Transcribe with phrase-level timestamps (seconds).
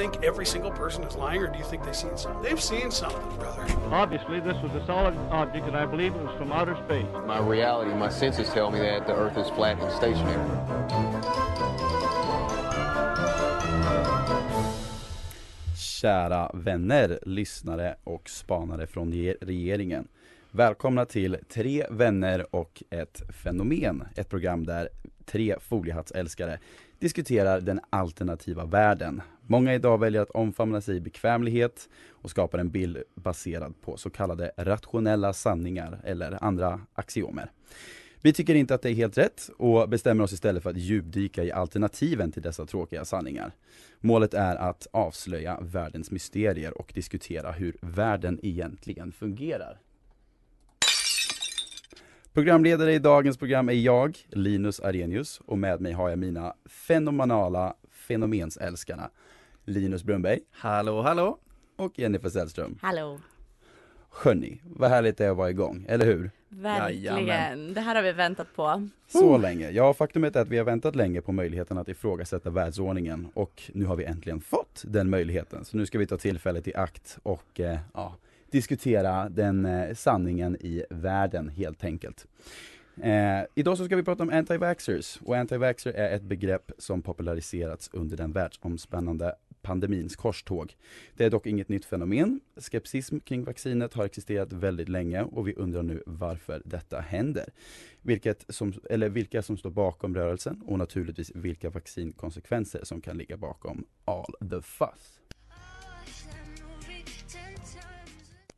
[0.00, 2.42] Think every single person is lying, or do you think they've seen something?
[2.42, 3.66] They've seen something, brother.
[3.92, 7.06] Obviously, this was a solid object, and I believe it was from outer space.
[7.26, 10.50] My reality, my senses tell me that the Earth is flat and stationary.
[15.76, 20.08] Kära vänner, lyssnare och spanare från ge- regeringen.
[20.50, 24.04] Välkomna till Tre vänner och ett fenomen.
[24.16, 24.88] Ett program där
[25.26, 26.58] tre foliehattsälskare
[27.00, 29.22] diskuterar den alternativa världen.
[29.46, 34.10] Många idag väljer att omfamna sig i bekvämlighet och skapar en bild baserad på så
[34.10, 37.50] kallade rationella sanningar eller andra axiomer.
[38.22, 41.44] Vi tycker inte att det är helt rätt och bestämmer oss istället för att djupdyka
[41.44, 43.52] i alternativen till dessa tråkiga sanningar.
[44.00, 49.80] Målet är att avslöja världens mysterier och diskutera hur världen egentligen fungerar.
[52.34, 57.74] Programledare i dagens program är jag, Linus Arrhenius, och med mig har jag mina fenomenala
[57.90, 59.10] fenomensälskarna
[59.64, 61.38] Linus Brunnberg Hallå, hallå!
[61.76, 62.78] och Jennifer Sällström.
[62.82, 63.20] Hallå!
[64.10, 66.30] Hörni, vad härligt det är att vara igång, eller hur?
[66.48, 67.74] Verkligen, Jajamän.
[67.74, 68.88] det här har vi väntat på.
[69.08, 69.70] Så länge.
[69.70, 73.84] Ja, faktumet är att vi har väntat länge på möjligheten att ifrågasätta världsordningen och nu
[73.84, 75.64] har vi äntligen fått den möjligheten.
[75.64, 78.16] Så nu ska vi ta tillfället i akt och eh, ja,
[78.50, 82.26] diskutera den eh, sanningen i världen helt enkelt.
[83.02, 87.90] Eh, idag så ska vi prata om anti-vaxxers och anti-vaxxer är ett begrepp som populariserats
[87.92, 90.76] under den världsomspännande pandemins korståg.
[91.16, 92.40] Det är dock inget nytt fenomen.
[92.56, 97.48] Skepsism kring vaccinet har existerat väldigt länge och vi undrar nu varför detta händer.
[98.02, 103.36] Vilket som, eller vilka som står bakom rörelsen och naturligtvis vilka vaccinkonsekvenser som kan ligga
[103.36, 105.19] bakom all the fuss.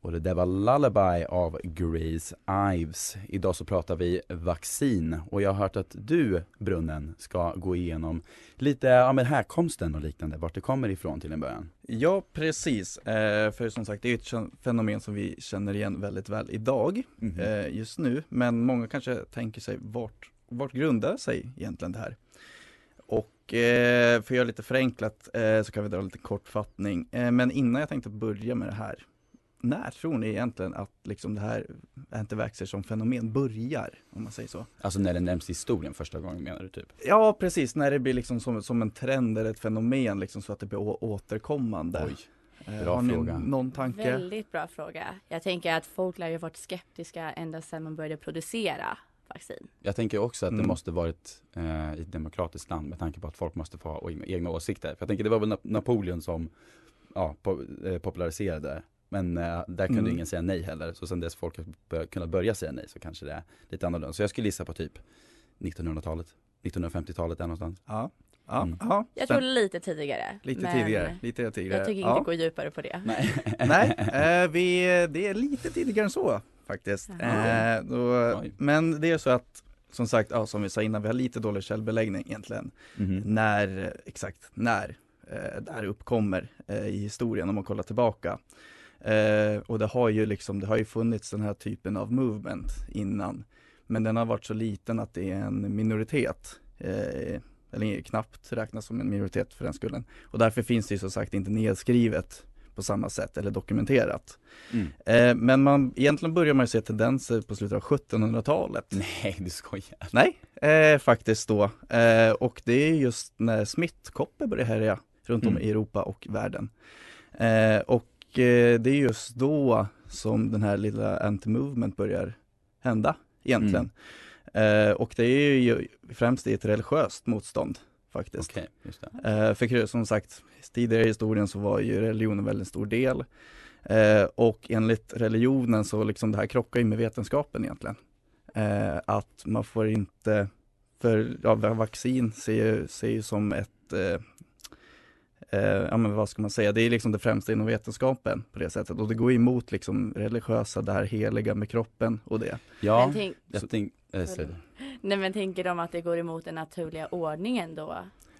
[0.03, 2.35] Och det där var Lullaby av Grace
[2.75, 3.15] Ives.
[3.29, 8.21] Idag så pratar vi vaccin och jag har hört att du, Brunnen, ska gå igenom
[8.55, 11.69] lite, ja men härkomsten och liknande, vart det kommer ifrån till en början.
[11.81, 12.97] Ja, precis.
[12.97, 17.03] Eh, för som sagt, det är ett fenomen som vi känner igen väldigt väl idag,
[17.15, 17.39] Mhm.
[17.39, 18.23] eh, just nu.
[18.29, 22.17] Men många kanske tänker sig, vart, vart grundar sig egentligen det här?
[22.97, 27.07] Och eh, för att göra lite förenklat eh, så kan vi dra lite kortfattning.
[27.11, 28.95] Eh, men innan jag tänkte börja med det här,
[29.63, 31.67] när tror ni egentligen att liksom det här
[32.09, 34.65] antivaxxer som fenomen börjar, om man säger så?
[34.81, 36.93] Alltså när det nämns i historien första gången menar du typ?
[37.05, 40.53] Ja, precis, när det blir liksom som, som en trend eller ett fenomen liksom så
[40.53, 42.03] att det blir å- återkommande.
[42.07, 42.15] Oj.
[42.73, 43.37] Eh, bra har ni fråga.
[43.39, 44.11] någon tanke?
[44.11, 45.15] Väldigt bra fråga.
[45.29, 48.97] Jag tänker att folk lär ju varit skeptiska ända sedan man började producera
[49.27, 49.67] vaccin.
[49.79, 50.67] Jag tänker också att det Mm.
[50.67, 54.11] måste varit eh, i ett demokratiskt land med tanke på att folk måste få ha
[54.11, 54.89] egna- åsikter.
[54.89, 56.49] För jag tänker det var väl Nap- Napoleon som
[57.15, 58.83] ja, po eh, populariserade det.
[59.13, 60.11] Men eh, där kunde Mm.
[60.13, 60.93] ingen säga nej heller.
[60.93, 63.87] Så sen dess folk har bör- kunnat börja säga nej så kanske det är lite
[63.87, 64.13] annorlunda.
[64.13, 64.91] Så jag skulle gissa på typ
[65.59, 66.27] 1900-talet,
[66.63, 67.81] 1950-talet där någonstans.
[67.85, 68.11] Ja,
[68.47, 68.77] ja, Mm.
[68.81, 69.05] ja.
[69.13, 70.39] Jag tror lite tidigare.
[70.43, 71.77] lite tidigare, lite tidigare.
[71.77, 72.17] Jag tycker ja.
[72.17, 73.01] inte gå djupare på det.
[73.05, 73.33] Nej.
[73.59, 77.09] Nej, eh, vi, det är lite tidigare än så faktiskt.
[77.09, 81.07] Eh, då, men det är så att, som sagt, ja, som vi sa innan, vi
[81.07, 82.71] har lite dålig källbeläggning egentligen.
[82.95, 83.21] Mhm.
[83.25, 84.95] När, exakt, när
[85.31, 88.39] eh, det här uppkommer eh, i historien om man kollar tillbaka.
[89.03, 92.71] Eh, och det har ju liksom, det har ju funnits den här typen av movement
[92.89, 93.43] innan.
[93.87, 96.59] Men den har varit så liten att det är en minoritet.
[96.77, 97.39] Eh,
[97.71, 100.05] eller knappt räknas som en minoritet för den skullen.
[100.23, 104.39] Och därför finns det ju som sagt inte nedskrivet på samma sätt eller dokumenterat.
[104.71, 104.87] Mm.
[105.05, 108.85] Eh, men man, egentligen börjar man ju se tendenser på slutet av 1700-talet.
[109.23, 110.09] Nej, du skojar.
[110.11, 110.37] Nej,
[110.71, 111.63] eh, faktiskt då.
[111.89, 115.63] Eh, och det är just när smittkoppor börjar härja runt om Mm.
[115.63, 116.69] i Europa och världen.
[117.33, 118.05] Eh, och
[118.35, 122.33] det är just då som den här lilla anti-movement börjar
[122.79, 123.91] hända egentligen.
[124.53, 127.79] Eh, och det är ju främst i ett religiöst motstånd
[128.11, 128.53] faktiskt.
[128.53, 128.67] Det.
[129.29, 130.43] Eh, för som sagt,
[130.73, 133.23] tidigare i historien så var ju religionen väldigt stor del.
[133.83, 137.95] Eh, och enligt religionen så liksom det här krockar ju med vetenskapen egentligen.
[138.55, 140.47] Eh, att man får inte,
[141.01, 143.69] för ja, vaccin ser ju, ser ju som ett
[145.53, 148.59] eh, ja men vad ska man säga, det är liksom det främsta inom vetenskapen på
[148.59, 152.57] det sättet och det går emot liksom religiösa, det här heliga med kroppen och det.
[152.81, 154.47] Ja, Men tänk, jag tänk, äh,
[155.01, 157.97] nej men tänker de att det går emot den naturliga ordningen då?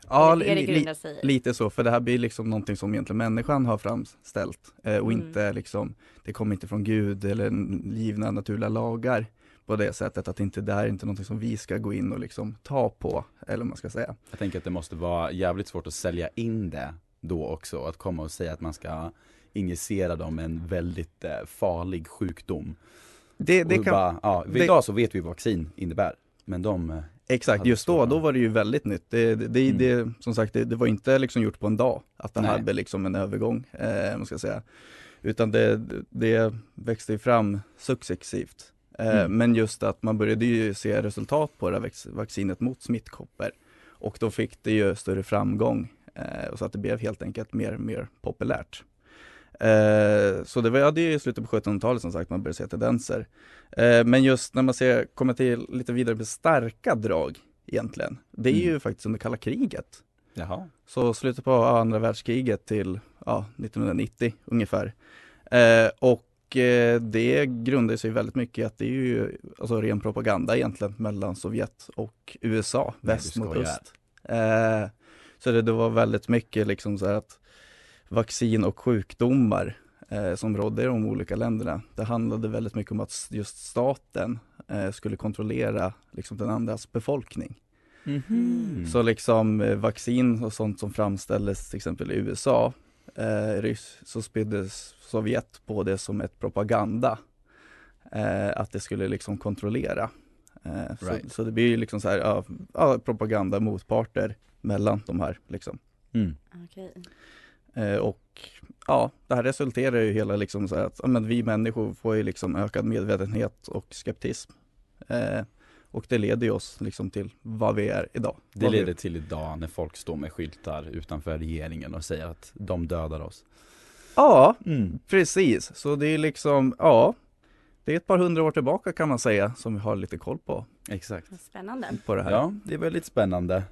[0.09, 0.85] Ja, li-?
[1.23, 5.11] Lite så, för det här blir liksom någonting som egentligen människan har framställt eh, och
[5.11, 5.27] Mm.
[5.27, 7.51] inte liksom, det kommer inte från Gud eller
[7.93, 9.25] givna naturliga lagar
[9.65, 12.11] på det sättet att inte det här är inte någonting som vi ska gå in
[12.11, 14.15] och liksom ta på, eller vad man ska säga.
[14.29, 17.97] Jag tänker att det måste vara jävligt svårt att sälja in det då också, att
[17.97, 19.11] komma och säga att man ska
[19.53, 22.75] injicera dem en väldigt eh, farlig sjukdom.
[23.37, 27.01] Det, det kan, bara, ja, det- idag så vet vi vad vaccin innebär, men de
[27.27, 29.03] Exakt, just då, då var det ju väldigt nytt.
[29.09, 29.77] Det, det, det, Mm.
[30.07, 32.49] det som sagt, det, det var inte liksom gjort på en dag, att det Nej.
[32.49, 34.61] hade liksom en övergång, eh, man ska säga.
[35.21, 38.72] Utan det, det växte ju fram successivt.
[38.99, 39.37] Eh, Mm.
[39.37, 43.51] Men just att man började ju se resultat på det här vac- vaccinet mot smittkoppor.
[43.87, 47.53] Och då fick det ju större framgång, eh, och så att det blev helt enkelt
[47.53, 48.83] mer och mer populärt.
[49.59, 52.67] Eh, så det var ja, det i slutet på 1700-talet som sagt man började se
[52.67, 53.27] tendenser.
[54.05, 58.53] Men just när man ser, kommer till lite vidare med starka drag egentligen, det är
[58.53, 58.79] ju Mm.
[58.79, 60.03] faktiskt under kalla kriget.
[60.33, 60.69] Jaha.
[60.87, 64.93] Så slutet på andra världskriget till ja, 1990 ungefär.
[65.99, 66.23] Och
[67.01, 71.35] det grundar sig väldigt mycket i att det är ju alltså ren propaganda egentligen mellan
[71.35, 73.93] Sovjet och USA, Nej, väst mot öst.
[74.23, 74.89] Eh,
[75.39, 77.39] så det, det var väldigt mycket liksom så här att
[78.09, 79.77] vaccin och sjukdomar
[80.09, 81.81] eh, som rådde i de olika länderna.
[81.95, 87.59] Det handlade väldigt mycket om att just staten eh, skulle kontrollera liksom den andras befolkning.
[88.03, 88.85] Mhm.
[88.91, 92.73] Så liksom eh, vaccin och sånt som framställdes till exempel i USA,
[93.15, 97.19] eh, ryss, så spyddes Sovjet på det som ett propaganda.
[98.11, 100.09] Eh, att det skulle liksom kontrollera.
[100.63, 101.31] Eh, så, Right.
[101.31, 102.43] så det blir ju liksom så här, ja,
[102.73, 105.79] ja, propaganda motparter mellan de här liksom.
[106.13, 106.37] Mm.
[106.65, 106.93] Okej.
[107.73, 108.49] Eh, och
[108.87, 111.93] ja, det här resulterar ju i hela liksom så här att ja, men vi människor
[111.93, 114.51] får ju liksom ökad medvetenhet och skeptism.
[115.93, 118.35] Och det leder ju oss liksom till vad vi är idag.
[118.53, 122.51] Det Vad leder till idag när folk står med skyltar utanför regeringen och säger att
[122.53, 123.43] de dödar oss.
[124.15, 124.99] Ja, Mm.
[125.07, 125.75] precis.
[125.75, 127.13] Så det är liksom, ja,
[127.83, 130.37] det är ett par hundra år tillbaka kan man säga som vi har lite koll
[130.45, 131.27] på, Exakt.
[131.41, 131.87] Spännande.
[132.05, 132.31] på det här.
[132.31, 133.63] Ja, det är väldigt spännande.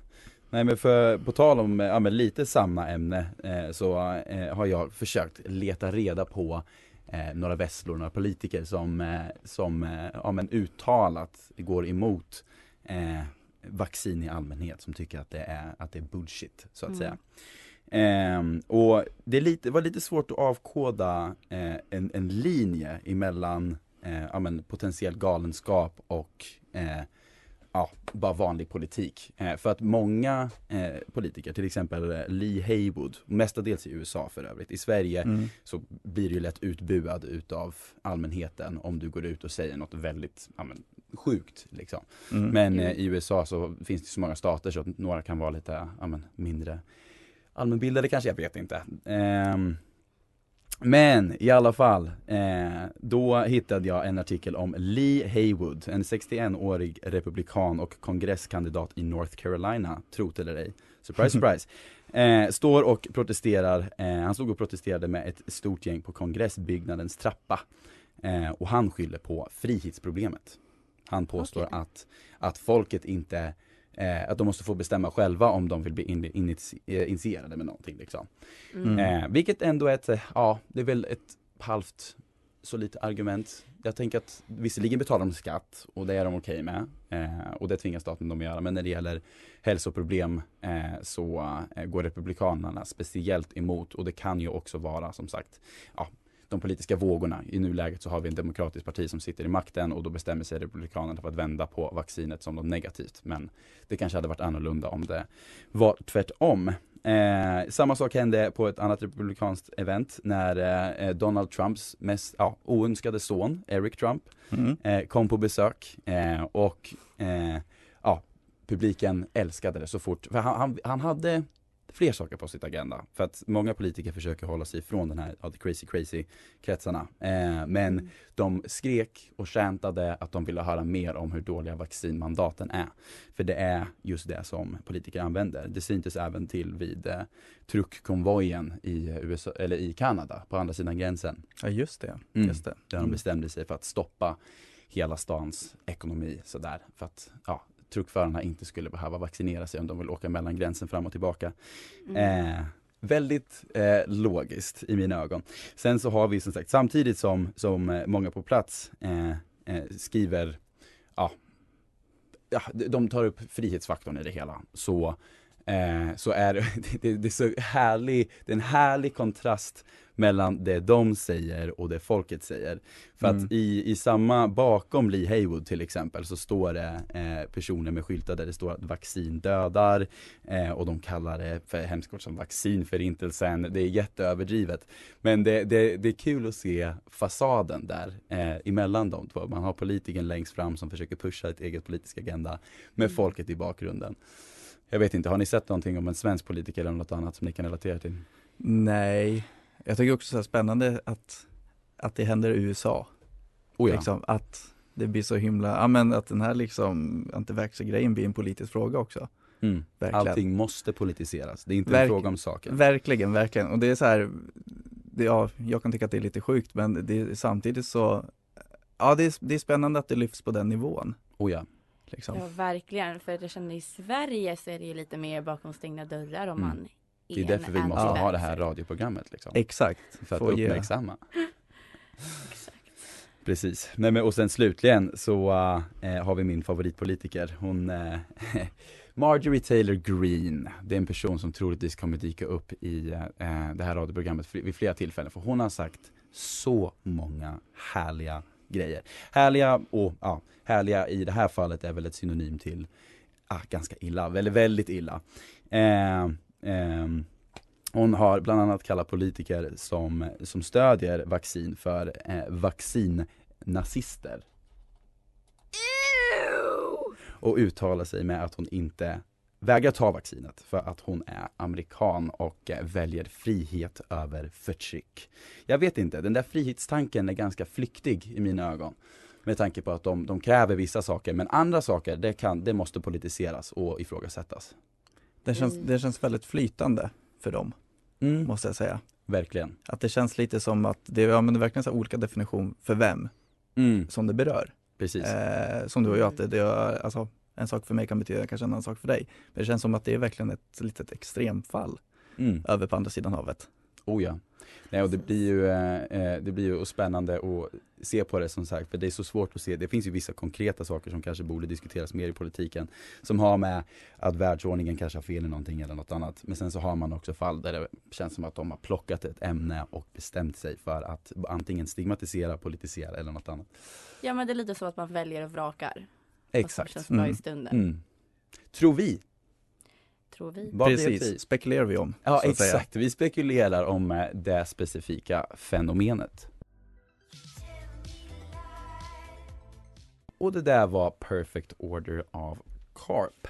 [0.49, 4.65] Nej men för, på tal om, ja men lite samma ämne, eh, så eh, har
[4.65, 6.63] jag försökt leta reda på
[7.11, 12.43] eh, några vesslor, några politiker som, eh, som eh, ja, men uttalat går emot
[12.83, 13.19] eh,
[13.67, 16.99] vaccin i allmänhet, som tycker att det är, att det är bullshit, så att Mm.
[16.99, 17.17] säga.
[17.91, 24.23] Ehm, och det lite, var lite svårt att avkoda eh, en, en linje emellan eh,
[24.33, 27.01] ja, men potentiell galenskap och eh,
[27.71, 29.31] ja, bara vanlig politik.
[29.37, 34.43] Eh, för att många eh, politiker, till exempel eh, Lee Haywood, mestadels i USA för
[34.43, 35.49] övrigt, i Sverige Mm.
[35.63, 39.93] så blir du ju lätt utbuad utav allmänheten om du går ut och säger något
[39.93, 40.83] väldigt ja, men,
[41.13, 41.67] sjukt.
[41.69, 42.05] Liksom.
[42.31, 42.49] Mm.
[42.49, 45.49] Men eh, i USA så finns det så många stater så att några kan vara
[45.49, 46.79] lite ja, men, mindre
[47.53, 48.83] allmänbildade kanske, jag vet inte.
[50.83, 56.99] Men i alla fall, eh, då hittade jag en artikel om Lee Haywood, en 61-årig
[57.03, 60.73] republikan och kongresskandidat i North Carolina, trot eller ej.
[61.01, 61.67] Surprise, surprise.
[62.13, 67.17] Eh, står och protesterar, eh, han stod och protesterade med ett stort gäng på kongressbyggnadens
[67.17, 67.59] trappa.
[68.23, 70.57] Eh, och han skyller på frihetsproblemet.
[71.07, 71.79] Han påstår Okej.
[71.79, 72.07] att,
[72.39, 73.53] att folket inte,
[73.93, 77.57] eh, att de måste få bestämma själva om de vill bli in, initi- eh, initierade
[77.57, 78.27] med någonting liksom.
[78.73, 78.99] Mm.
[78.99, 82.15] Eh, vilket ändå är ett, eh, ja, det är väl ett halvt
[82.61, 83.65] solitt argument.
[83.83, 86.87] Jag tänker att visserligen betalar de skatt och det är de okej med.
[87.09, 88.61] Eh, och det tvingar staten dem att göra.
[88.61, 89.21] Men när det gäller
[89.61, 93.93] hälsoproblem eh, så eh, går Republikanerna speciellt emot.
[93.93, 95.59] Och det kan ju också vara som sagt,
[95.97, 96.07] ja,
[96.51, 97.43] de politiska vågorna.
[97.47, 100.43] I nuläget så har vi en demokratisk parti som sitter i makten och då bestämmer
[100.43, 103.19] sig Republikanerna för att vända på vaccinet som något negativt.
[103.23, 103.49] Men
[103.87, 105.25] det kanske hade varit annorlunda om det
[105.71, 106.67] var tvärtom.
[107.03, 110.55] Eh, samma sak hände på ett annat republikanskt event när
[111.07, 114.77] eh, Donald Trumps mest ja, oönskade son, Eric Trump, Mm.
[114.83, 117.57] eh, kom på besök eh, och eh,
[118.03, 118.21] ja,
[118.67, 120.27] publiken älskade det så fort.
[120.31, 121.43] För han, han, han hade
[121.93, 123.05] fler saker på sitt agenda.
[123.13, 126.25] För att många politiker försöker hålla sig ifrån den här, ja, crazy crazy
[126.61, 127.07] kretsarna.
[127.19, 132.71] Eh, men de skrek och chantade att de ville höra mer om hur dåliga vaccinmandaten
[132.71, 132.89] är.
[133.35, 135.67] För det är just det som politiker använder.
[135.67, 137.21] Det syntes även till vid eh,
[137.67, 141.43] truckkonvojen i, USA, eller i Kanada, på andra sidan gränsen.
[141.63, 142.19] Ja, just det.
[142.33, 142.47] Mm.
[142.47, 142.69] Just det.
[142.87, 143.11] Där de Mm.
[143.11, 144.37] bestämde sig för att stoppa
[144.87, 146.79] hela stans ekonomi sådär.
[146.95, 150.87] För att ja, truckförarna inte skulle behöva vaccinera sig om de vill åka mellan gränsen
[150.87, 151.53] fram och tillbaka.
[152.09, 152.45] Mm.
[152.45, 152.65] Eh,
[152.99, 155.41] väldigt eh, logiskt i mina ögon.
[155.75, 159.29] Sen så har vi som sagt, samtidigt som, som eh, många på plats eh,
[159.65, 160.57] eh, skriver,
[161.15, 161.31] ja,
[162.49, 165.15] ja, de tar upp frihetsfaktorn i det hela, så
[165.65, 166.53] eh, så är
[167.01, 171.89] det, det, är så härlig, det är en härlig kontrast mellan det de säger och
[171.89, 172.79] det folket säger.
[173.15, 173.45] För Mm.
[173.45, 178.05] att i, i samma, bakom Lee Haywood till exempel så står det eh, personer med
[178.05, 180.07] skyltar där det står att vaccin dödar
[180.47, 183.67] eh, och de kallar det för hemskt ord som vaccinförintelsen.
[183.73, 184.87] Det är jätteöverdrivet.
[185.21, 189.47] Men det, det, det är kul att se fasaden där eh, emellan de två.
[189.47, 192.59] Man har politikern längst fram som försöker pusha ett eget politisk agenda
[192.93, 193.15] med Mm.
[193.15, 194.15] folket i bakgrunden.
[194.93, 197.45] Jag vet inte, har ni sett någonting om en svensk politiker eller något annat som
[197.45, 198.15] ni kan relatera till?
[198.57, 199.47] Nej,
[199.85, 201.47] jag tycker också så spännande att,
[201.97, 203.07] att det händer i USA.
[203.77, 203.95] Oh ja.
[203.95, 208.33] liksom, att det blir så himla, ja men att den här liksom antivaxxer-grejen blir en
[208.33, 209.27] politisk fråga också.
[209.61, 209.85] Mm.
[209.99, 210.27] Verkligen.
[210.27, 212.71] Allting måste politiseras, det är inte en Verk- fråga om saker.
[212.71, 213.67] Verkligen, verkligen.
[213.67, 214.29] Och det är så här,
[215.11, 218.25] det, ja, jag kan tycka att det är lite sjukt men det är samtidigt så,
[218.97, 221.15] ja det är, det är spännande att det lyfts på den nivån.
[221.37, 221.65] Oh ja.
[222.11, 222.37] Liksom.
[222.37, 223.19] Ja, verkligen.
[223.19, 226.57] För jag känner i Sverige så är det ju lite mer bakom stängda dörrar om
[226.57, 226.69] Mm.
[226.69, 226.87] man
[227.27, 228.19] Det är en därför vi måste anti-vaxxer.
[228.21, 229.51] ha det här radioprogrammet liksom.
[229.55, 229.99] Exakt.
[230.27, 231.17] För att Få uppmärksamma.
[233.45, 233.89] Precis.
[233.95, 235.51] Nej, men, och sen slutligen så
[236.01, 237.55] eh, har vi min favoritpolitiker.
[237.59, 238.17] Hon eh,
[239.13, 240.71] Marjorie Taylor Greene.
[240.83, 243.21] Det är en person som troligtvis kommer dyka upp i eh,
[243.75, 245.31] det här radioprogrammet vid flera tillfällen.
[245.31, 245.99] För hon har sagt
[246.33, 247.59] så många
[247.93, 249.01] härliga grejer.
[249.31, 252.87] Härliga och ja, härliga i det här fallet är väl ett synonym till
[253.47, 255.21] ah, ganska illa, väldigt, väldigt illa.
[255.71, 256.29] Eh,
[256.61, 257.25] ehm,
[257.93, 264.43] hon har bland annat kallat politiker som, som stödjer vaccin för eh, vaccinnazister.
[267.27, 269.19] Och uttalar sig med att hon inte
[269.61, 275.29] vägrar ta vaccinet för att hon är amerikan och eh, väljer frihet över förtryck.
[275.65, 278.93] Jag vet inte, den där frihetstanken är ganska flyktig i mina ögon.
[279.43, 282.73] Med tanke på att de, de kräver vissa saker men andra saker det, kan, det
[282.73, 284.75] måste politiseras och ifrågasättas.
[285.43, 285.85] Det känns, Mm.
[285.87, 287.71] det känns väldigt flytande för dem,
[288.19, 288.99] Mm, måste jag säga.
[289.25, 289.75] verkligen.
[289.87, 292.17] Att det känns lite som att det, ja, men det är verkligen så här olika
[292.17, 293.29] definition för vem
[293.75, 294.73] Mm, som det berör.
[294.97, 295.23] precis.
[295.25, 297.27] Eh, som du och jag, att det, det är, alltså,
[297.61, 299.27] en sak för mig kan betyda kanske en annan sak för dig.
[299.53, 301.99] Men det känns som att det är verkligen ett litet extremfall
[302.37, 302.63] Mm.
[302.67, 303.69] över på andra sidan havet.
[304.05, 304.39] Oh ja.
[304.89, 307.69] Nej, och det blir ju, eh, eh, det blir ju spännande att
[308.07, 309.75] se på det som sagt, för det är så svårt att se.
[309.75, 312.87] Det finns ju vissa konkreta saker som kanske borde diskuteras mer i politiken.
[313.21, 313.83] Som har med
[314.17, 316.39] att världsordningen kanske har fel i någonting eller något annat.
[316.43, 319.25] Men sen så har man också fall där det känns som att de har plockat
[319.25, 323.67] ett ämne och bestämt sig för att antingen stigmatisera, politisera eller något annat.
[324.21, 326.05] Ja men det är lite så att man väljer och vrakar.
[326.51, 326.91] Vad som Exakt.
[326.93, 327.31] känns bra Mm.
[327.31, 327.73] i stunden.
[327.73, 328.03] Mm.
[328.71, 329.21] Tror vi.
[330.29, 330.69] Tror vi.
[330.73, 331.19] Vad vet vi?
[331.19, 332.13] Precis, spekulerar vi om.
[332.23, 336.47] Ja exakt, vi spekulerar om eh, det specifika fenomenet.
[340.37, 342.59] Och det där var Perfect Order av
[342.95, 343.47] Carp.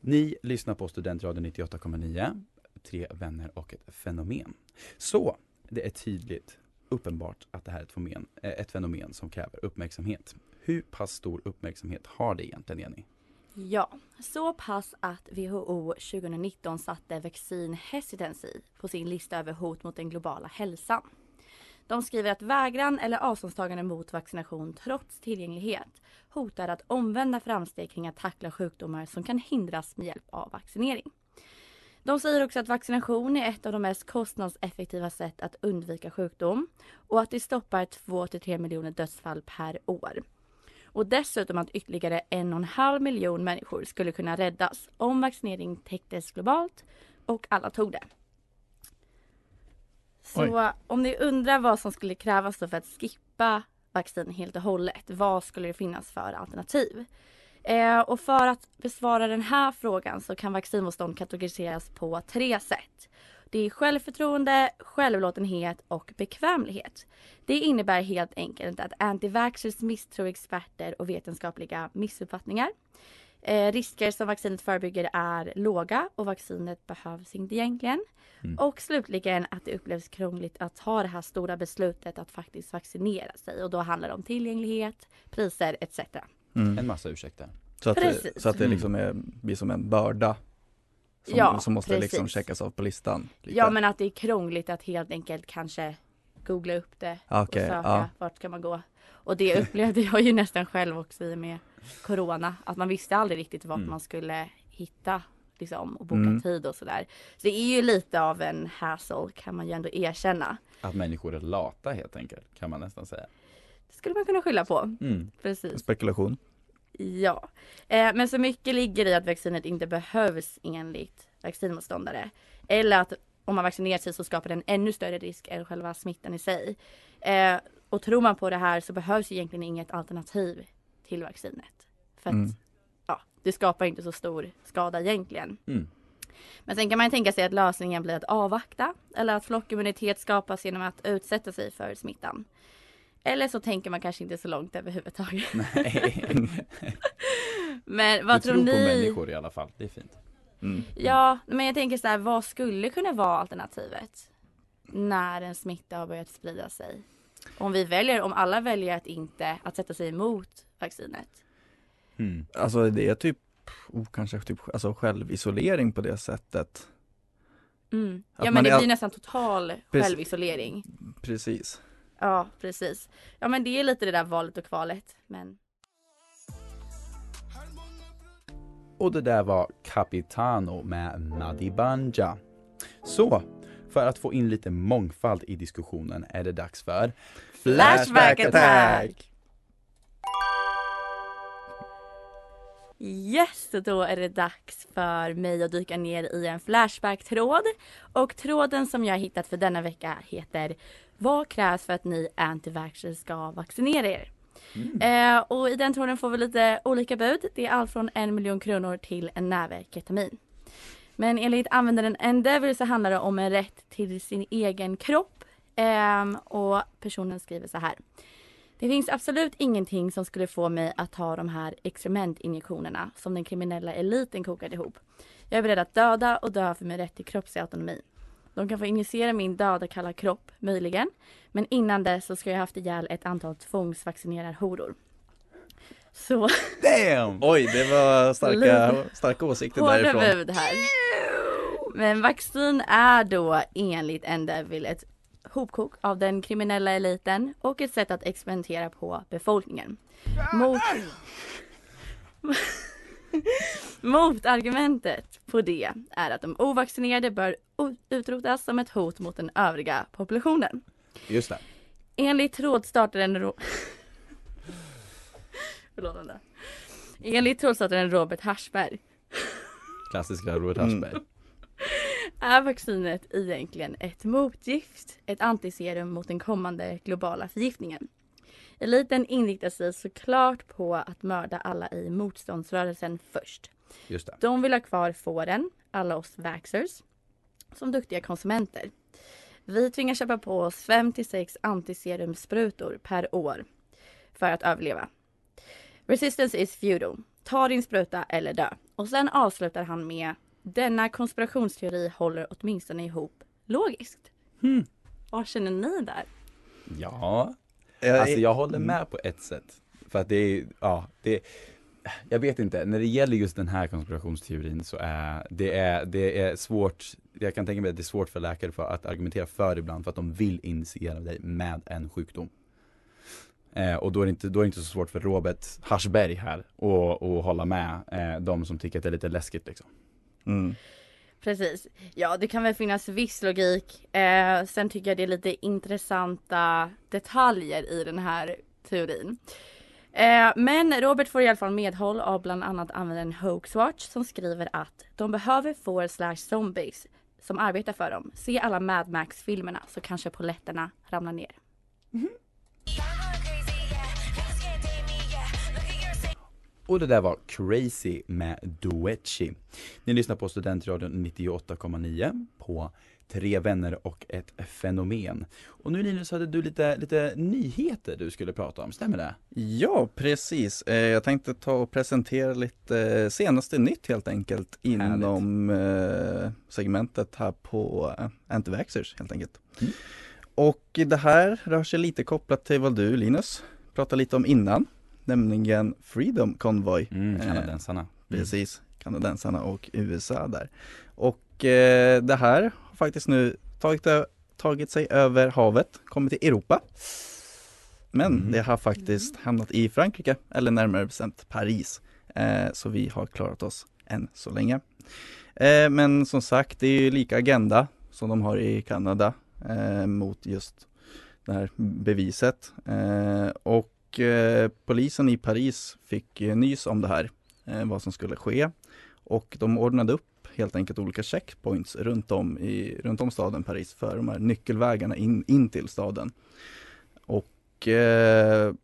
[0.00, 2.42] Ni lyssnar på Studentradion 98,9,
[2.82, 4.54] tre vänner och ett fenomen.
[4.98, 5.36] Så,
[5.68, 9.64] det är tydligt, uppenbart att det här är ett fenomen, eh, ett fenomen som kräver
[9.64, 10.36] uppmärksamhet.
[10.64, 13.04] Hur pass stor uppmärksamhet har det egentligen Jenny?
[13.54, 13.90] Ja,
[14.20, 20.10] så pass att WHO 2019 satte vaccin hesitancy på sin lista över hot mot den
[20.10, 21.02] globala hälsan.
[21.86, 28.08] De skriver att vägran eller avståndstagande mot vaccination trots tillgänglighet hotar att omvända framsteg kring
[28.08, 31.10] att tackla sjukdomar som kan hindras med hjälp av vaccinering.
[32.02, 36.66] De säger också att vaccination är ett av de mest kostnadseffektiva sätt att undvika sjukdom
[36.92, 40.22] och att det stoppar 2-3 miljoner dödsfall per år.
[40.92, 45.76] Och dessutom att ytterligare en och en halv miljon människor skulle kunna räddas om vaccinering
[45.76, 46.84] täcktes globalt
[47.26, 48.02] och alla tog det.
[50.22, 55.10] Så om ni undrar vad som skulle krävas för att skippa vaccin helt och hållet,
[55.10, 57.04] vad skulle det finnas för alternativ?
[57.64, 63.08] Eh, och för att besvara den här frågan så kan vaccinmotstånd kategoriseras på tre sätt.
[63.52, 67.06] Det är självförtroende, självlåtenhet och bekvämlighet.
[67.46, 72.68] Det innebär helt enkelt att antivaxxers misstror experter och vetenskapliga missuppfattningar.
[73.42, 78.04] Eh, risker som vaccinet förebygger är låga och vaccinet behövs inte egentligen.
[78.44, 78.58] Mm.
[78.58, 83.32] Och slutligen att det upplevs krångligt att ta det här stora beslutet att faktiskt vaccinera
[83.36, 86.00] sig och då handlar det om tillgänglighet, priser etc.
[86.54, 86.78] Mm.
[86.78, 87.48] En massa ursäkter.
[87.80, 88.42] Så att, Precis.
[88.42, 90.36] så att det liksom är, blir som en börda
[91.24, 92.34] som, Ja, som måste liksom precis.
[92.34, 93.28] checkas av på listan.
[93.42, 93.58] lite.
[93.58, 95.96] Ja men att det är krångligt att helt enkelt kanske
[96.46, 98.08] googla upp det Okej, och söka ja.
[98.18, 98.80] vart ska man gå.
[99.24, 101.58] Och det upplevde jag ju nästan själv också i och med
[102.02, 102.56] Corona.
[102.64, 103.90] Att man visste aldrig riktigt vart Mm.
[103.90, 105.22] man skulle hitta
[105.58, 106.40] liksom, och boka Mm.
[106.40, 107.06] tid och sådär.
[107.36, 110.56] Så det är ju lite av en hassle kan man ju ändå erkänna.
[110.80, 113.26] Att människor är lata helt enkelt, kan man nästan säga.
[113.88, 114.78] Det skulle man kunna skylla på.
[115.00, 115.30] Mm.
[115.42, 115.80] Precis.
[115.80, 116.36] Spekulation.
[116.98, 117.48] Ja,
[117.88, 122.30] eh, men så mycket ligger i att vaccinet inte behövs enligt vaccinmotståndare.
[122.68, 123.12] Eller att
[123.44, 126.38] om man vaccinerar sig så skapar det en ännu större risk än själva smittan i
[126.38, 126.76] sig.
[127.20, 127.56] Eh,
[127.88, 130.66] och tror man på det här så behövs egentligen inget alternativ
[131.08, 131.86] till vaccinet.
[132.16, 132.50] För att Mm.
[133.06, 135.56] ja, det skapar inte så stor skada egentligen.
[135.66, 135.88] Mm.
[136.64, 140.64] Men sen kan man tänka sig att lösningen blir att avvakta eller att flockimmunitet skapas
[140.64, 142.44] genom att utsätta sig för smittan.
[143.24, 145.44] Eller så tänker man kanske inte så långt överhuvudtaget.
[145.54, 146.24] Nej.
[147.84, 148.70] Men vad du tror tror ni?
[148.72, 150.12] på människor i alla fall, det är fint.
[150.62, 150.82] Mm.
[150.96, 154.30] Ja, men jag tänker så här, vad skulle kunna vara alternativet?
[154.86, 157.02] När en smitta har börjat sprida sig.
[157.58, 161.28] Om vi väljer, om alla väljer att inte, att sätta sig emot vaccinet.
[162.18, 162.46] Mm.
[162.54, 163.38] Alltså det är typ,
[163.88, 166.88] oh, kanske typ alltså självisolering på det sättet.
[167.92, 168.22] Mm.
[168.34, 170.08] Att Ja men det är- blir nästan total Precis.
[170.08, 170.84] självisolering.
[171.22, 171.80] Precis.
[172.22, 173.08] Ja, precis.
[173.38, 175.04] Ja men det är lite det där valet och kvalet.
[175.26, 175.58] Men
[178.98, 182.36] Och det där var Capitano med Madibanja.
[183.04, 183.42] Så,
[183.90, 187.12] för att få in lite mångfald i diskussionen är det dags för
[187.62, 189.30] Flashback attack!
[193.04, 197.62] Yes, då är det dags för mig att dyka ner i en Flashback-tråd.
[198.12, 200.74] Och tråden som jag hittat för denna vecka heter
[201.22, 204.30] Vad krävs för att ni antivaxxers ska vaccinera er?
[205.00, 207.40] Eh, och i den tråden får vi lite olika bud.
[207.54, 210.38] Det är allt från en miljon kronor till en näve ketamin.
[211.16, 215.44] Men enligt användaren Endeavour så handlar det om en rätt till sin egen kropp.
[215.76, 217.94] Ehm, och personen skriver så här.
[218.78, 223.44] Det finns absolut ingenting som skulle få mig att ta de här experimentinjektionerna som den
[223.44, 224.98] kriminella eliten kokade ihop.
[225.48, 228.00] Jag är beredd att döda och dö för min rätt till kroppslig autonomi.
[228.54, 231.10] De kan få injicera min döda kalla kropp, möjligen.
[231.52, 234.94] Men innan dess så ska jag haft ihjäl ett antal tvångsvaccinerarhoror.
[236.12, 236.48] Så
[236.82, 237.38] Damn!
[237.40, 240.20] Oj, det var starka, starka åsikter hårda därifrån.
[240.20, 240.74] bud här.
[241.94, 245.04] Men vaccin är då enligt Endeaville ett
[245.44, 249.96] hopkok av den kriminella eliten och ett sätt att experimentera på befolkningen.
[250.52, 250.80] Mot...
[254.00, 257.56] Motargumentet på det är att de ovaccinerade bör
[258.10, 260.82] utrotas som ett hot mot den övriga populationen.
[261.28, 261.58] Just det.
[262.16, 263.56] Enligt trådstartaren Ro...
[265.94, 266.40] Förlåt Amanda.
[267.22, 268.98] Enligt trådstartaren Robert Haschberg
[270.10, 270.88] Klassiska Robert Mm.
[270.88, 271.22] Aschberg.
[272.40, 278.08] är vaccinet egentligen ett motgift, ett antiserum mot den kommande globala förgiftningen.
[278.82, 283.70] Eliten inriktar sig såklart på att mörda alla i motståndsrörelsen först.
[284.06, 284.36] Just det.
[284.40, 287.02] De vill ha kvar fåren, alla oss vaxxers,
[287.74, 288.90] som duktiga konsumenter.
[289.64, 293.64] Vi tvingas köpa på oss 5-6 antiserumsprutor per år
[294.32, 295.08] för att överleva.
[296.06, 297.16] Resistance is futile.
[297.42, 298.70] Ta din spruta eller dö.
[298.94, 304.30] Och sen avslutar han med denna konspirationsteori håller åtminstone ihop logiskt.
[304.60, 304.86] Hmm.
[305.30, 306.24] Vad känner ni där?
[306.98, 307.54] Ja,
[308.10, 308.86] alltså jag håller Mm.
[308.86, 309.80] med på ett sätt.
[310.08, 311.40] För att det är, ja, det
[312.28, 316.40] jag vet inte, när det gäller just den här konspirationsteorin så är det, är det
[316.40, 317.04] är svårt,
[317.38, 320.04] jag kan tänka mig att det är svårt för läkare för att argumentera för ibland
[320.04, 322.48] för att de vill initiera dig med en sjukdom.
[323.72, 326.34] Eh, och då är, det inte, då är det inte så svårt för Robert Haschberg
[326.34, 329.86] här att att hålla med eh, de som tycker att det är lite läskigt liksom.
[330.46, 330.74] Mm.
[331.42, 331.86] Precis.
[332.14, 334.14] Ja, det kan väl finnas viss logik.
[334.16, 338.56] Eh, sen tycker jag det är lite intressanta detaljer i den här
[338.88, 339.38] teorin.
[340.12, 344.68] Eh, men Robert får i alla fall medhåll av bland annat användaren Hoaxwatch som skriver
[344.72, 347.06] att de behöver får slash zombies
[347.40, 348.30] som arbetar för dem.
[348.34, 351.50] Se alla Mad Max-filmerna så kanske polletterna ramlar ner.
[352.10, 352.28] Mhm.
[356.86, 359.52] Och det där var Crazy med Duetchi.
[360.04, 362.90] Ni lyssnar på Studentradion 98,9 på
[363.28, 365.44] Tre vänner och ett fenomen.
[365.64, 369.34] Och nu Linus hade du lite, lite nyheter du skulle prata om, stämmer det?
[369.60, 370.82] Ja, precis.
[370.82, 377.34] Eh, Jag tänkte ta och presentera lite eh, senaste nytt helt enkelt inom eh, segmentet
[377.34, 378.14] här på
[378.48, 379.60] Antivaxxers helt enkelt.
[379.80, 379.92] Mm.
[380.54, 383.62] Och det här rör sig lite kopplat till vad du Linus
[383.94, 384.86] pratade lite om innan,
[385.24, 387.08] nämligen Freedom Convoy.
[387.10, 388.06] Mm, Eh, kanadensarna.
[388.28, 390.70] Precis, kanadensarna och USA där.
[391.14, 394.06] Och eh, det här har faktiskt nu tagit,
[394.56, 396.80] tagit sig över havet, kommit till Europa.
[398.10, 398.52] Men Mm.
[398.52, 402.00] det har faktiskt hamnat i Frankrike, eller närmare bestämt Paris.
[402.34, 404.80] Eh, så vi har klarat oss än så länge.
[405.56, 409.34] Eh, men som sagt, det är ju lika agenda som de har i Kanada
[409.68, 410.86] eh, mot just
[411.46, 412.72] det här beviset.
[412.86, 417.30] Eh, och och eh, polisen i Paris fick eh, nys om det här,
[417.64, 418.68] eh, vad som skulle ske.
[419.24, 423.94] Och de ordnade upp helt enkelt olika checkpoints runt om, i, runt om staden Paris
[423.94, 426.30] för de här nyckelvägarna in, in till staden.
[427.26, 428.74] Och eh,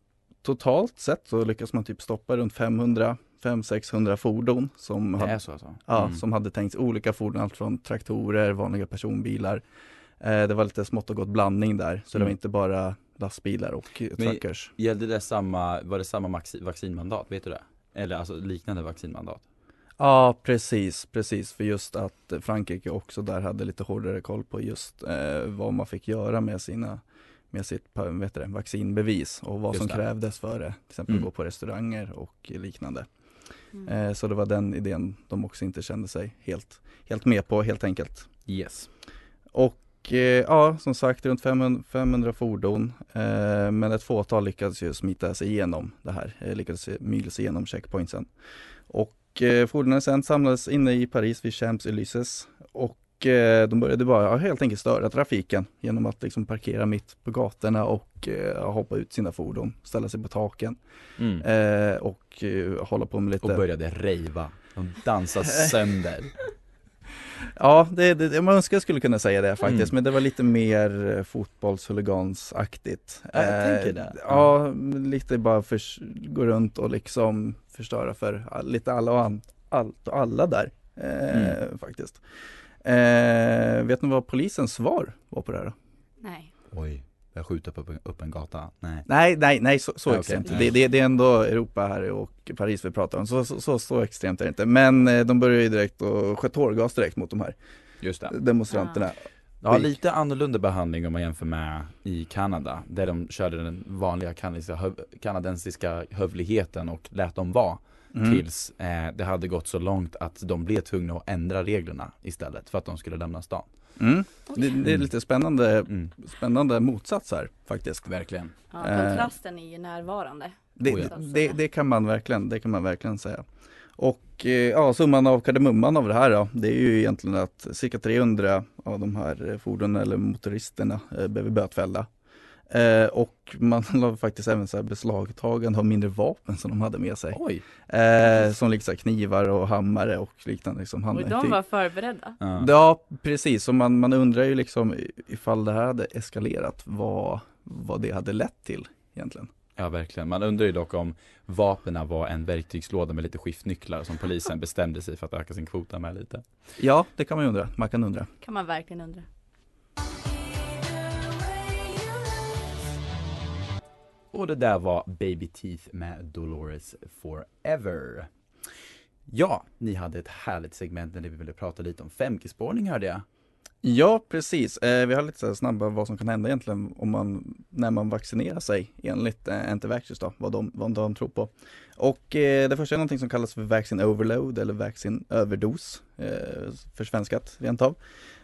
[0.42, 5.52] totalt sett så lyckas man typ stoppa runt 500 500-600 fordon som, hade, är så
[5.52, 5.74] alltså?
[5.86, 6.16] ja, Mm.
[6.16, 9.62] som hade tänkts olika fordon, allt från traktorer, vanliga personbilar.
[10.20, 12.32] Eh, det var lite smått och gott blandning där, så det var Mm.
[12.32, 14.72] inte bara lastbilar och eh, Men- truckers.
[14.76, 17.62] Gällde det samma, var det samma maxi- vaccinmandat, vet du det?
[17.94, 19.40] Eller alltså liknande vaccinmandat?
[19.96, 25.02] Ja precis, precis för just att Frankrike också där hade lite hårdare koll på just
[25.02, 27.00] eh, vad man fick göra med sina
[27.50, 29.94] med sitt vet det, vaccinbevis och vad Just som det.
[29.94, 30.74] krävdes för det.
[30.86, 31.24] Till exempel Mm.
[31.24, 33.06] gå på restauranger och liknande.
[33.72, 33.88] Mm.
[33.88, 37.62] Eh, så det var den idén de också inte kände sig helt, helt med på
[37.62, 38.28] helt enkelt.
[38.46, 38.90] Yes.
[39.52, 39.76] Och
[40.12, 45.34] eh, ja, som sagt runt 500, 500 fordon eh, men ett fåtal lyckades ju smita
[45.34, 48.26] sig igenom det här, eh, lyckades mygla sig igenom checkpointsen.
[48.86, 54.24] Och eh, fordonen sen samlades inne i Paris vid Champs-Élysées och eh, de började bara
[54.24, 58.96] ja, helt enkelt störa trafiken genom att liksom parkera mitt på gatorna och eh, hoppa
[58.96, 60.76] ut sina fordon, ställa sig på taken
[61.20, 61.42] Mm.
[61.42, 62.44] eh, och
[62.80, 64.50] hålla på med lite Och började rejva.
[64.74, 66.18] De dansade sönder.
[67.56, 69.94] Ja, det, det, man önskar jag skulle kunna säga det faktiskt, Mm.
[69.94, 73.22] men det var lite mer eh, fotbollshuligansaktigt.
[73.32, 74.12] Ja, jag Eh, tänker det.
[74.28, 74.68] Ja,
[75.04, 75.80] lite bara för,
[76.28, 80.70] gå runt och liksom förstöra för all, lite alla och an, allt och alla där
[80.96, 81.78] eh, Mm.
[81.78, 82.20] faktiskt.
[82.84, 85.72] Eh, vet ni vad polisens svar var på det här då?
[86.20, 86.52] Nej.
[86.72, 87.04] Oj,
[87.38, 88.70] jag skjuter upp, upp en gata.
[88.80, 89.02] Nej.
[89.06, 90.50] Nej, nej, nej så, så Ja, extremt.
[90.50, 90.58] Nej.
[90.58, 93.78] Det, det, det är ändå Europa här och Paris vi pratar om, så, så, så,
[93.78, 94.66] så extremt är det inte.
[94.66, 97.54] Men eh, de började ju direkt och sköt tårgas direkt mot de här
[98.00, 98.30] Just det.
[98.40, 99.10] demonstranterna.
[99.62, 104.34] Ja, lite annorlunda behandling om man jämför med i Kanada, där de körde den vanliga
[105.20, 107.78] kanadensiska hövligheten och lät dem vara
[108.14, 108.32] Mm.
[108.36, 112.70] tills eh, det hade gått så långt att de blev tvungna att ändra reglerna istället
[112.70, 113.62] för att de skulle lämna stan.
[114.00, 114.24] Mm.
[114.56, 116.10] Det, det är lite spännande, Mm.
[116.36, 118.08] spännande motsats här faktiskt.
[118.08, 118.52] Verkligen.
[118.72, 119.08] Ja, Eh.
[119.08, 120.52] kontrasten är ju närvarande.
[120.74, 121.16] Det, Oh ja.
[121.16, 123.44] det, det kan man verkligen, det kan man verkligen säga.
[123.96, 127.66] Och eh, ja, summan av kardemumman av det här då, det är ju egentligen att
[127.72, 132.06] cirka 300 av de här fordonen eller motoristerna eh, blev bötfällda.
[132.70, 136.98] Eh, och man la faktiskt även så här beslagtagande av mindre vapen som de hade
[136.98, 137.34] med sig.
[137.36, 137.62] Oj!
[137.88, 140.80] Eh, som liksom knivar och hammare och liknande.
[140.80, 142.36] Liksom, Och de var förberedda.
[142.40, 142.64] Ja.
[142.68, 144.94] Ja precis, så man, man undrar ju liksom
[145.26, 149.48] ifall det här hade eskalerat, vad, vad det hade lett till egentligen.
[149.76, 151.14] Ja verkligen, man undrar ju dock om
[151.46, 155.66] vapnen var en verktygslåda med lite skiftnycklar som polisen bestämde sig för att öka sin
[155.66, 156.42] kvota med lite.
[156.80, 158.26] Ja, det kan man ju undra, man kan undra.
[158.40, 159.22] Kan man verkligen undra.
[164.30, 168.28] Och det där var Baby Teeth med Dolores Forever.
[169.24, 173.20] Ja, ni hade ett härligt segment där vi ville prata lite om 5G-spårning hörde jag.
[173.80, 174.76] Ja, precis.
[174.78, 177.90] Eh, vi har lite så här snabba vad som kan hända egentligen om man, när
[177.90, 181.48] man vaccinerar sig enligt eh, Antivaxxers då, vad de, vad de tror på.
[181.96, 186.72] Och eh, det första är någonting som kallas för vaccin overload eller vaccin överdos, eh,
[186.94, 187.94] försvenskat rent av.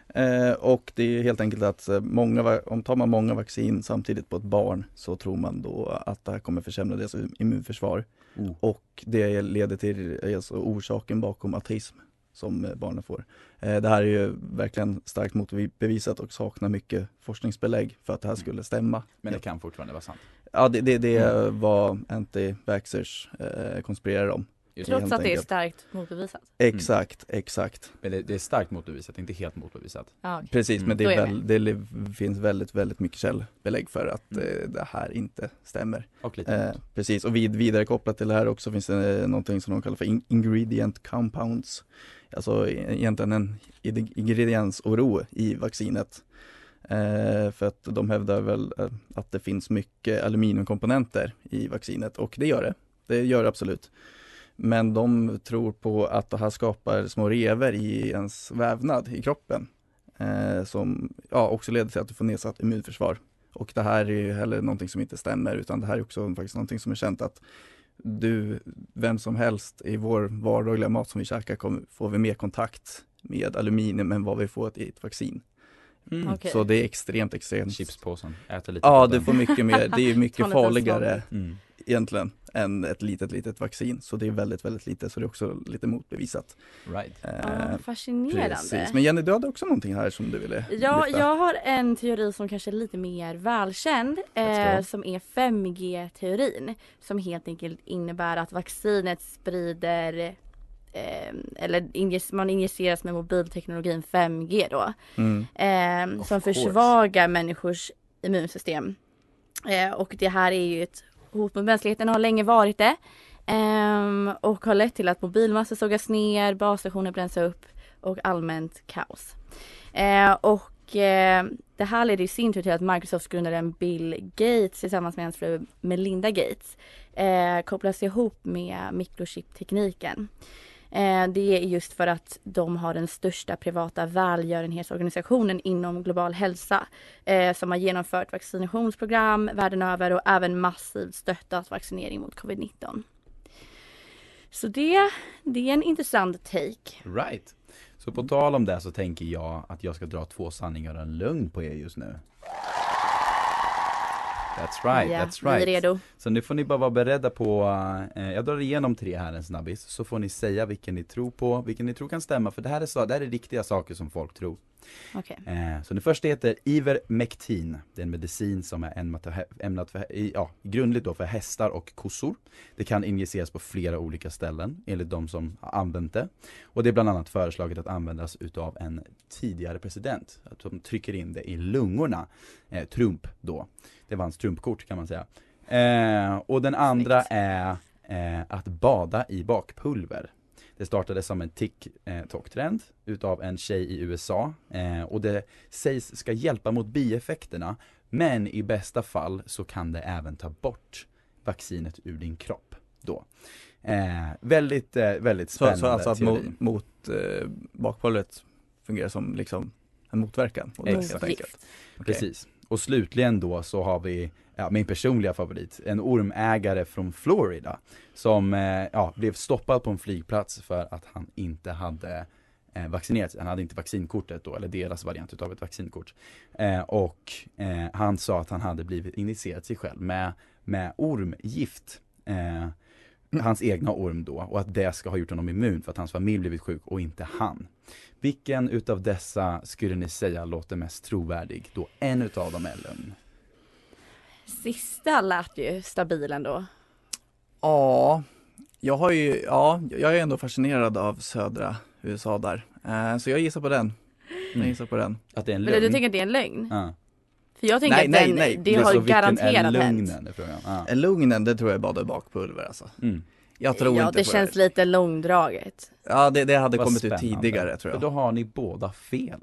[0.07, 4.29] Eh, och det är helt enkelt att eh, många, om tar man många vaccin samtidigt
[4.29, 8.05] på ett barn så tror man då att det här kommer försämra deras immunförsvar.
[8.37, 8.51] Oh.
[8.59, 11.97] Och det leder till alltså, orsaken bakom autism
[12.33, 13.25] som eh, barnen får.
[13.59, 18.27] Eh, Det här är ju verkligen starkt motbevisat och saknar mycket forskningsbelägg för att det
[18.27, 19.03] här skulle stämma.
[19.21, 20.19] Men det kan fortfarande vara sant.
[20.51, 24.45] Ja, det, det, det är vad anti-vaxxers eh, konspirerar om.
[24.77, 26.41] Just Trots att det är starkt motbevisat.
[26.57, 27.91] Exakt, exakt.
[28.01, 30.07] Men det, det är starkt motbevisat, inte helt motbevisat.
[30.21, 30.49] Ja, okej.
[30.51, 30.87] Precis, Mm.
[30.87, 34.43] men det, väl, det finns väldigt, väldigt mycket källbelägg för att Mm.
[34.47, 36.07] eh, det här inte stämmer.
[36.21, 39.27] Och lite Eh, precis, och vid, vidare kopplat till det här också finns det eh,
[39.27, 41.83] någonting som de kallar för in- ingredient compounds.
[42.31, 43.55] Alltså e- egentligen en
[44.15, 46.23] ingrediensoro i vaccinet.
[46.89, 52.35] Eh, för att de hävdar väl eh, att det finns mycket aluminiumkomponenter i vaccinet och
[52.39, 52.73] det gör det.
[53.07, 53.91] Det gör det absolut.
[54.55, 59.67] Men de tror på att det här skapar små rever i ens vävnad i kroppen.
[60.17, 63.17] Eh, som ja, också leder till att du får nedsatt immunförsvar.
[63.53, 66.35] Och det här är ju heller någonting som inte stämmer utan det här är också
[66.35, 67.41] faktiskt någonting som är känt att
[67.97, 68.59] du,
[68.93, 73.03] vem som helst i vår vardagliga mat som vi käkar kommer, får vi mer kontakt
[73.21, 75.41] med aluminium än vad vi får i ett vaccin.
[76.11, 76.33] Mm.
[76.33, 76.51] Okej.
[76.51, 80.15] Så det är extremt, extremt Chipspåsen, äter lite Ja, du får mycket mer, det är
[80.17, 81.57] mycket farligare Mm.
[81.85, 84.01] Egentligen än ett litet, litet vaccin.
[84.01, 86.55] Så det är väldigt, väldigt lite, så det är också lite motbevisat.
[86.93, 87.17] Right.
[87.21, 88.49] Ja, Eh, fascinerande.
[88.55, 88.93] precis.
[88.93, 91.19] Men Jenny, du hade också någonting här som du ville Ja, lyfta.
[91.19, 97.17] jag har en teori som kanske är lite mer välkänd eh, som är 5G-teorin som
[97.17, 100.35] helt enkelt innebär att vaccinet sprider
[100.93, 105.45] eh, eller man injiceras med mobilteknologin 5G då Mm.
[105.55, 106.53] eh, Of som course.
[106.63, 108.95] försvagar människors immunsystem.
[109.69, 111.03] Eh, och det här är ju ett
[111.35, 112.95] hot mot mänskligheten har länge varit det.
[113.47, 117.65] Um, och har lett till att mobilmassor sågas ner, basstationer bränns upp
[118.01, 119.35] och allmänt kaos.
[119.97, 124.79] Uh, och uh, det här leder i sin tur till att Microsofts grundaren Bill Gates
[124.79, 126.77] tillsammans med hans fru Melinda Gates
[127.13, 130.27] eh, kopplas ihop med mikrochiptekniken.
[130.95, 136.87] Eh, det är just för att de har den största privata välgörenhetsorganisationen inom global hälsa
[137.25, 143.03] eh, som har genomfört vaccinationsprogram världen över och även massivt stöttat vaccinering mot covid-19.
[144.51, 145.09] Så det,
[145.43, 146.91] det är en intressant take.
[147.03, 147.55] Right.
[147.97, 151.01] Så på tal om det så tänker jag att jag ska dra två sanningar och
[151.01, 152.19] en lögn på er just nu.
[154.55, 155.67] That's right, ja, that's Vi är right.
[155.67, 155.99] redo.
[156.17, 157.63] Så nu får ni bara vara beredda på,
[158.15, 161.31] eh, jag drar igenom tre här en snabbis, så får ni säga vilken ni tror
[161.31, 163.63] på, vilken ni tror kan stämma, för det här är, så, det här är riktiga
[163.63, 164.57] saker som folk tror.
[165.15, 165.37] Okej.
[165.45, 167.77] Eh, så den första heter Ivermectin.
[167.95, 168.93] Det är en medicin som är
[169.59, 172.35] ämnat för, ja, grundligt då för hästar och kossor.
[172.75, 176.29] Det kan injiceras på flera olika ställen enligt de som har använt det.
[176.63, 180.39] Och det är bland annat föreslaget att användas utav en tidigare president.
[180.43, 182.27] Att de trycker in det i lungorna.
[182.69, 183.67] Eh, Trump då.
[184.07, 185.25] Det var hans trumpkort kan man säga.
[185.67, 187.31] Eh, och den andra Snyggt.
[187.31, 190.31] är eh, att bada i bakpulver.
[190.77, 196.31] Det startade som en TikTok-trend utav en tjej i USA eh, och det sägs ska
[196.31, 197.75] hjälpa mot bieffekterna
[198.09, 201.07] men i bästa fall så kan det även ta bort
[201.43, 203.25] vaccinet ur din kropp då.
[203.81, 206.43] Eh, väldigt, eh, väldigt Så, spännande så alltså att teori.
[206.43, 208.43] mot, mot eh, bakpulvret
[208.83, 209.71] fungerar som liksom
[210.11, 210.71] en motverkan?
[210.85, 211.57] Exakt.
[211.97, 212.47] Precis.
[212.67, 217.79] Och slutligen då så har vi ja, min personliga favorit, en ormägare från Florida
[218.13, 222.25] som eh, ja, blev stoppad på en flygplats för att han inte hade
[222.73, 223.39] eh, vaccinerat sig.
[223.39, 226.13] Han hade inte vaccinkortet då, eller deras variant utav ett vaccinkort.
[226.53, 232.01] Eh, och eh, han sa att han hade blivit injicerat sig själv med, med ormgift.
[232.25, 232.67] Eh,
[233.41, 236.11] hans egna orm då och att det ska ha gjort honom immun för att hans
[236.11, 237.67] familj blivit sjuk och inte han.
[238.19, 243.13] Vilken utav dessa skulle ni säga låter mest trovärdig då en utav dem är lögn?
[244.63, 246.65] Sista lät ju stabil ändå.
[247.61, 248.23] Ja,
[248.79, 252.65] jag har ju, ja, jag är ändå fascinerad av södra USA där.
[252.87, 253.93] Eh, så jag gissar på den.
[254.29, 254.67] Jag Mm.
[254.67, 255.17] gissar på den.
[255.33, 255.83] Att det är en Men lögn?
[255.83, 256.67] du tänker att det är en lögn?
[256.71, 256.93] Ja.
[257.59, 258.57] För jag tänker Nej, att nej, den, nej.
[258.57, 259.73] det Men har så vilken är garanterat hänt.
[259.73, 260.59] lögnen är frågan.
[260.65, 260.85] Ja.
[260.87, 262.89] Eh, Lugnen, det tror jag bara är bakpulver alltså.
[263.01, 263.23] Mm.
[263.57, 264.59] Jag tror ja, inte det på känns det.
[264.63, 265.91] lite långdraget.
[266.03, 267.41] Ja, det, det hade Vad kommit ut spännande.
[267.41, 268.01] tidigare tror För jag.
[268.01, 269.39] då har ni båda fel.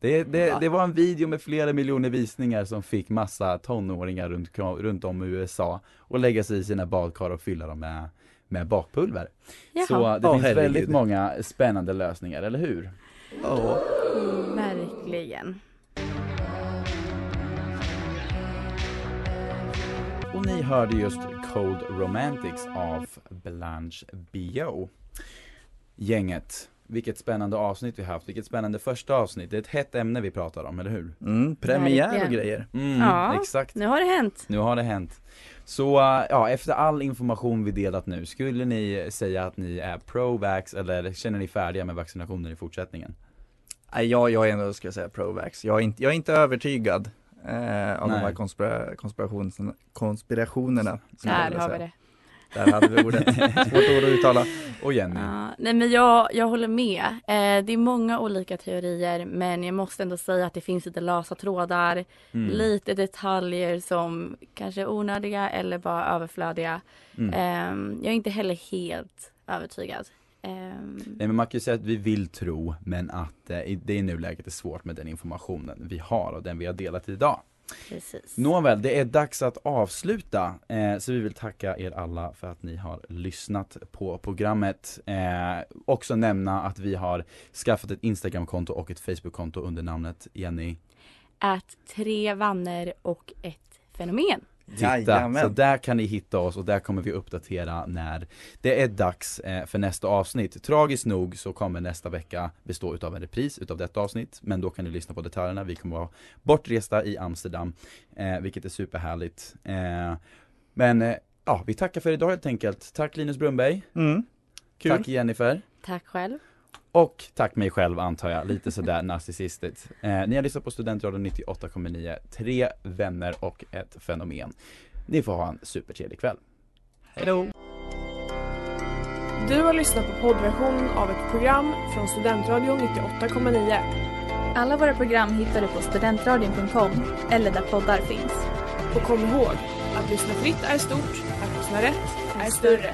[0.00, 4.58] Det, det, det var en video med flera miljoner visningar som fick massa tonåringar runt,
[4.58, 8.08] runt om i USA och lägga sig i sina badkar och fylla dem med,
[8.48, 9.28] med bakpulver.
[9.72, 9.86] Jaha.
[9.86, 10.62] Så det Åh, finns herregud.
[10.62, 12.90] väldigt många spännande lösningar, eller hur?
[13.42, 13.78] Ja.
[14.56, 15.60] Verkligen.
[20.34, 21.18] Och ni hörde just
[21.52, 24.88] Cold Romantics av Blanche Bio.
[25.96, 29.50] Gänget, vilket spännande avsnitt vi haft, vilket spännande första avsnitt.
[29.50, 31.14] Det är ett hett ämne vi pratar om, eller hur?
[31.20, 32.66] Mm, premiär och grejer.
[32.72, 33.34] Mm, Ja.
[33.40, 33.74] Exakt.
[33.74, 34.44] Nu har det hänt.
[34.46, 35.20] Nu har det hänt.
[35.64, 39.98] Så äh, ja, efter all information vi delat nu, skulle ni säga att ni är
[39.98, 43.14] pro-vax eller känner ni färdiga med vaccinationer i fortsättningen?
[43.94, 45.64] Nej, jag, jag är ändå, ska jag säga, pro-vax.
[45.64, 47.10] Jag är inte, jag är inte övertygad
[47.48, 48.18] eh, av de Nej.
[48.24, 49.58] här konspira, konspirations,
[49.92, 50.98] konspirationerna.
[51.22, 51.90] Där har vi det.
[52.54, 53.34] Där hade vi ordet.
[53.68, 54.44] Svårt ord att uttala.
[54.82, 55.20] Och Jenny?
[55.20, 57.04] Ja, nej men jag, jag håller med.
[57.04, 61.00] Eh, det är många olika teorier men jag måste ändå säga att det finns lite
[61.00, 62.50] lösa trådar, Mm.
[62.50, 66.80] lite detaljer som kanske är onödiga eller bara överflödiga.
[67.18, 67.34] Mm.
[67.34, 70.06] Eh, jag är inte heller helt övertygad.
[70.42, 73.94] Eh, Nej men man kan ju säga att vi vill tro men att eh, det
[73.94, 77.40] i nuläget är svårt med den informationen vi har och den vi har delat idag.
[77.88, 78.36] precis.
[78.38, 80.54] Nåväl, det är dags att avsluta.
[80.68, 85.00] Eh, så vi vill tacka er alla för att ni har lyssnat på programmet.
[85.06, 87.24] Eh, också nämna att vi har
[87.64, 90.76] skaffat ett Instagramkonto och ett Facebookkonto under namnet Jenny.
[91.38, 94.44] Att tre vanner och ett fenomen.
[94.70, 95.42] Titta, Jajamän.
[95.42, 98.26] så där kan ni hitta oss och där kommer vi uppdatera när
[98.60, 100.62] det är dags eh, för nästa avsnitt.
[100.62, 104.70] Tragiskt nog så kommer nästa vecka bestå utav en repris utav detta avsnitt, men då
[104.70, 105.64] kan ni lyssna på detaljerna.
[105.64, 106.08] Vi kommer vara
[106.42, 107.72] bortresta i Amsterdam,
[108.16, 109.54] eh, vilket är superhärligt.
[109.64, 110.14] Eh,
[110.74, 112.92] men eh, ja, vi tackar för idag helt enkelt.
[112.94, 113.82] Tack Linus Brunnberg.
[113.94, 114.22] Mm.
[114.78, 114.90] Kul.
[114.96, 115.62] Tack Jennifer.
[115.84, 116.38] Tack själv.
[116.92, 119.88] Och tack mig själv antar jag, lite sådär narcissistiskt.
[120.00, 124.52] Eh, ni har lyssnat på Studentradion 98,9, tre vänner och ett fenomen.
[125.06, 126.36] Ni får ha en supertrevlig kväll.
[127.14, 127.46] Hejdå!
[129.48, 134.10] Du har lyssnat på poddversionen av ett program från Studentradion 98,9.
[134.56, 136.90] Alla våra program hittar du på studentradion.com
[137.30, 138.46] eller där poddar finns.
[138.94, 139.54] Och kom ihåg,
[139.96, 142.92] att lyssna fritt är stort, att lyssna rätt är större.